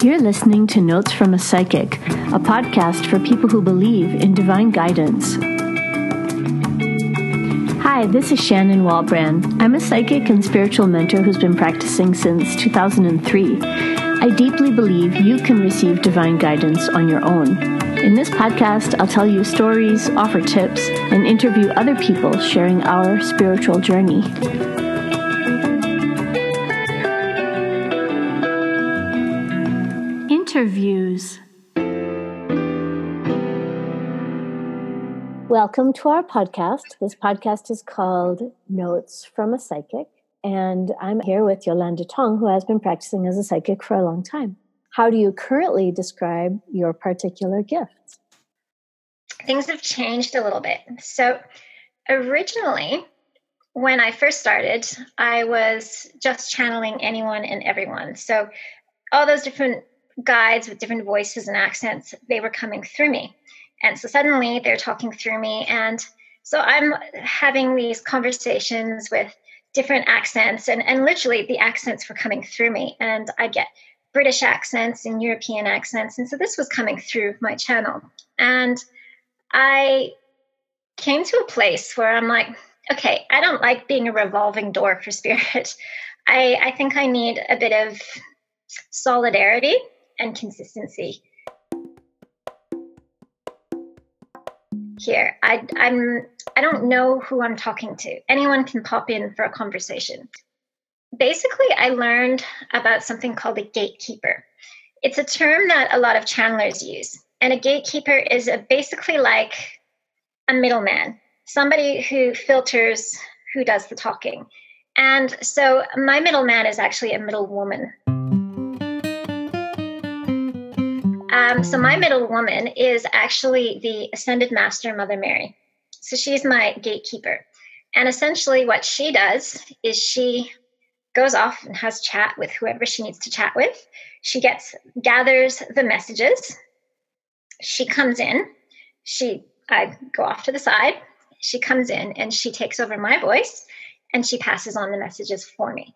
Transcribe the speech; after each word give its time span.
You're 0.00 0.20
listening 0.20 0.68
to 0.68 0.80
Notes 0.80 1.10
from 1.10 1.34
a 1.34 1.40
Psychic, 1.40 1.96
a 1.96 2.38
podcast 2.38 3.06
for 3.10 3.18
people 3.18 3.48
who 3.48 3.60
believe 3.60 4.22
in 4.22 4.32
divine 4.32 4.70
guidance. 4.70 5.34
Hi, 7.82 8.06
this 8.06 8.30
is 8.30 8.38
Shannon 8.38 8.84
Walbrand. 8.84 9.60
I'm 9.60 9.74
a 9.74 9.80
psychic 9.80 10.28
and 10.28 10.44
spiritual 10.44 10.86
mentor 10.86 11.22
who's 11.22 11.36
been 11.36 11.56
practicing 11.56 12.14
since 12.14 12.54
2003. 12.54 13.60
I 13.60 14.30
deeply 14.36 14.70
believe 14.70 15.16
you 15.16 15.38
can 15.38 15.58
receive 15.58 16.00
divine 16.00 16.38
guidance 16.38 16.88
on 16.90 17.08
your 17.08 17.24
own. 17.24 17.58
In 17.98 18.14
this 18.14 18.30
podcast, 18.30 18.94
I'll 19.00 19.08
tell 19.08 19.26
you 19.26 19.42
stories, 19.42 20.08
offer 20.10 20.40
tips, 20.40 20.88
and 20.88 21.26
interview 21.26 21.70
other 21.70 21.96
people 21.96 22.38
sharing 22.38 22.84
our 22.84 23.20
spiritual 23.20 23.80
journey. 23.80 24.22
Interviews. 30.58 31.38
Welcome 35.48 35.92
to 35.92 36.08
our 36.08 36.24
podcast. 36.24 36.98
This 37.00 37.14
podcast 37.14 37.70
is 37.70 37.80
called 37.80 38.42
Notes 38.68 39.24
from 39.24 39.54
a 39.54 39.60
Psychic, 39.60 40.08
and 40.42 40.90
I'm 41.00 41.20
here 41.20 41.44
with 41.44 41.64
Yolanda 41.64 42.04
Tong, 42.04 42.38
who 42.38 42.48
has 42.48 42.64
been 42.64 42.80
practicing 42.80 43.28
as 43.28 43.38
a 43.38 43.44
psychic 43.44 43.84
for 43.84 43.94
a 43.94 44.04
long 44.04 44.24
time. 44.24 44.56
How 44.90 45.10
do 45.10 45.16
you 45.16 45.30
currently 45.30 45.92
describe 45.92 46.60
your 46.72 46.92
particular 46.92 47.62
gifts? 47.62 48.18
Things 49.46 49.66
have 49.66 49.80
changed 49.80 50.34
a 50.34 50.42
little 50.42 50.60
bit. 50.60 50.80
So, 50.98 51.38
originally, 52.08 53.06
when 53.74 54.00
I 54.00 54.10
first 54.10 54.40
started, 54.40 54.88
I 55.16 55.44
was 55.44 56.10
just 56.20 56.50
channeling 56.50 57.00
anyone 57.00 57.44
and 57.44 57.62
everyone. 57.62 58.16
So, 58.16 58.48
all 59.12 59.24
those 59.24 59.44
different 59.44 59.84
guides 60.24 60.68
with 60.68 60.78
different 60.78 61.04
voices 61.04 61.48
and 61.48 61.56
accents, 61.56 62.14
they 62.28 62.40
were 62.40 62.50
coming 62.50 62.82
through 62.82 63.10
me. 63.10 63.36
And 63.82 63.98
so 63.98 64.08
suddenly 64.08 64.58
they're 64.58 64.76
talking 64.76 65.12
through 65.12 65.38
me. 65.38 65.64
And 65.66 66.04
so 66.42 66.60
I'm 66.60 66.94
having 67.14 67.76
these 67.76 68.00
conversations 68.00 69.08
with 69.10 69.34
different 69.74 70.08
accents, 70.08 70.68
and, 70.68 70.82
and 70.82 71.04
literally 71.04 71.44
the 71.46 71.58
accents 71.58 72.08
were 72.08 72.14
coming 72.14 72.42
through 72.42 72.70
me. 72.70 72.96
And 73.00 73.30
I 73.38 73.48
get 73.48 73.68
British 74.12 74.42
accents 74.42 75.04
and 75.04 75.22
European 75.22 75.66
accents. 75.66 76.18
And 76.18 76.28
so 76.28 76.36
this 76.36 76.56
was 76.56 76.68
coming 76.68 76.98
through 76.98 77.36
my 77.40 77.54
channel. 77.54 78.00
And 78.38 78.82
I 79.52 80.12
came 80.96 81.22
to 81.24 81.36
a 81.36 81.46
place 81.46 81.96
where 81.96 82.16
I'm 82.16 82.28
like, 82.28 82.48
okay, 82.90 83.26
I 83.30 83.40
don't 83.40 83.60
like 83.60 83.86
being 83.86 84.08
a 84.08 84.12
revolving 84.12 84.72
door 84.72 85.00
for 85.02 85.10
spirit. 85.12 85.76
I, 86.26 86.58
I 86.60 86.70
think 86.72 86.96
I 86.96 87.06
need 87.06 87.40
a 87.48 87.56
bit 87.56 87.72
of 87.72 88.00
solidarity 88.90 89.76
and 90.18 90.36
consistency. 90.36 91.22
Here, 95.00 95.36
I, 95.42 95.66
I'm 95.76 96.26
I 96.56 96.60
don't 96.60 96.88
know 96.88 97.20
who 97.20 97.42
I'm 97.42 97.56
talking 97.56 97.96
to. 97.96 98.20
Anyone 98.28 98.64
can 98.64 98.82
pop 98.82 99.10
in 99.10 99.32
for 99.34 99.44
a 99.44 99.50
conversation. 99.50 100.28
Basically, 101.16 101.72
I 101.76 101.90
learned 101.90 102.44
about 102.72 103.04
something 103.04 103.34
called 103.34 103.58
a 103.58 103.62
gatekeeper. 103.62 104.44
It's 105.02 105.18
a 105.18 105.24
term 105.24 105.68
that 105.68 105.94
a 105.94 105.98
lot 105.98 106.16
of 106.16 106.24
channelers 106.24 106.82
use. 106.82 107.22
And 107.40 107.52
a 107.52 107.58
gatekeeper 107.58 108.16
is 108.16 108.48
a, 108.48 108.58
basically 108.58 109.18
like 109.18 109.54
a 110.48 110.54
middleman, 110.54 111.20
somebody 111.44 112.02
who 112.02 112.34
filters 112.34 113.16
who 113.54 113.64
does 113.64 113.86
the 113.86 113.94
talking. 113.94 114.46
And 114.96 115.36
so 115.40 115.84
my 115.96 116.18
middleman 116.18 116.66
is 116.66 116.80
actually 116.80 117.12
a 117.12 117.20
middle 117.20 117.46
woman. 117.46 117.92
Um, 121.32 121.62
so 121.64 121.78
my 121.78 121.96
middle 121.96 122.26
woman 122.26 122.68
is 122.68 123.06
actually 123.12 123.80
the 123.82 124.08
ascended 124.12 124.50
master, 124.52 124.94
Mother 124.94 125.16
Mary. 125.16 125.56
So 125.90 126.16
she's 126.16 126.44
my 126.44 126.74
gatekeeper. 126.80 127.44
And 127.94 128.08
essentially, 128.08 128.64
what 128.64 128.84
she 128.84 129.12
does 129.12 129.62
is 129.82 129.96
she 129.96 130.50
goes 131.14 131.34
off 131.34 131.64
and 131.64 131.76
has 131.76 132.00
chat 132.00 132.34
with 132.38 132.50
whoever 132.50 132.86
she 132.86 133.02
needs 133.02 133.18
to 133.20 133.30
chat 133.30 133.52
with. 133.56 133.86
She 134.22 134.40
gets 134.40 134.74
gathers 135.02 135.62
the 135.74 135.82
messages. 135.82 136.56
She 137.60 137.86
comes 137.86 138.20
in. 138.20 138.46
She 139.04 139.44
I 139.70 139.96
go 140.16 140.24
off 140.24 140.44
to 140.44 140.52
the 140.52 140.58
side. 140.58 140.94
She 141.40 141.58
comes 141.58 141.90
in 141.90 142.12
and 142.12 142.32
she 142.32 142.52
takes 142.52 142.80
over 142.80 142.96
my 142.96 143.20
voice 143.20 143.66
and 144.12 144.26
she 144.26 144.38
passes 144.38 144.76
on 144.76 144.90
the 144.90 144.98
messages 144.98 145.44
for 145.44 145.72
me. 145.72 145.94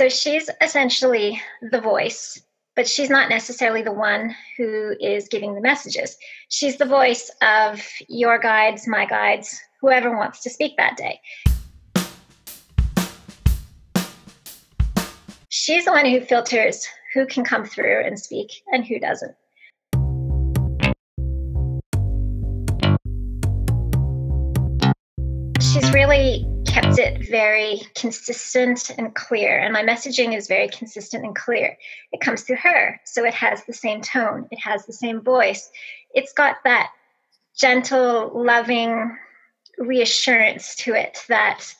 So 0.00 0.08
she's 0.08 0.48
essentially 0.62 1.42
the 1.60 1.78
voice, 1.78 2.42
but 2.74 2.88
she's 2.88 3.10
not 3.10 3.28
necessarily 3.28 3.82
the 3.82 3.92
one 3.92 4.34
who 4.56 4.96
is 4.98 5.28
giving 5.28 5.54
the 5.54 5.60
messages. 5.60 6.16
She's 6.48 6.78
the 6.78 6.86
voice 6.86 7.30
of 7.42 7.86
your 8.08 8.38
guides, 8.38 8.88
my 8.88 9.04
guides, 9.04 9.60
whoever 9.82 10.16
wants 10.16 10.40
to 10.44 10.48
speak 10.48 10.78
that 10.78 10.96
day. 10.96 11.20
She's 15.50 15.84
the 15.84 15.92
one 15.92 16.06
who 16.06 16.22
filters 16.22 16.88
who 17.12 17.26
can 17.26 17.44
come 17.44 17.66
through 17.66 18.02
and 18.02 18.18
speak 18.18 18.62
and 18.72 18.86
who 18.86 18.98
doesn't. 18.98 19.34
She's 25.60 25.92
really 25.92 26.49
kept 26.70 26.98
it 26.98 27.28
very 27.28 27.82
consistent 27.96 28.90
and 28.96 29.14
clear. 29.14 29.58
And 29.58 29.72
my 29.72 29.82
messaging 29.82 30.36
is 30.36 30.46
very 30.46 30.68
consistent 30.68 31.24
and 31.24 31.34
clear. 31.34 31.76
It 32.12 32.20
comes 32.20 32.42
through 32.42 32.56
her. 32.56 33.00
So 33.04 33.24
it 33.24 33.34
has 33.34 33.64
the 33.64 33.72
same 33.72 34.00
tone, 34.00 34.46
it 34.50 34.58
has 34.60 34.86
the 34.86 34.92
same 34.92 35.20
voice. 35.20 35.70
It's 36.14 36.32
got 36.32 36.56
that 36.64 36.90
gentle, 37.56 38.30
loving 38.34 39.16
reassurance 39.78 40.76
to 40.76 40.94
it 40.94 41.24
that 41.28 41.74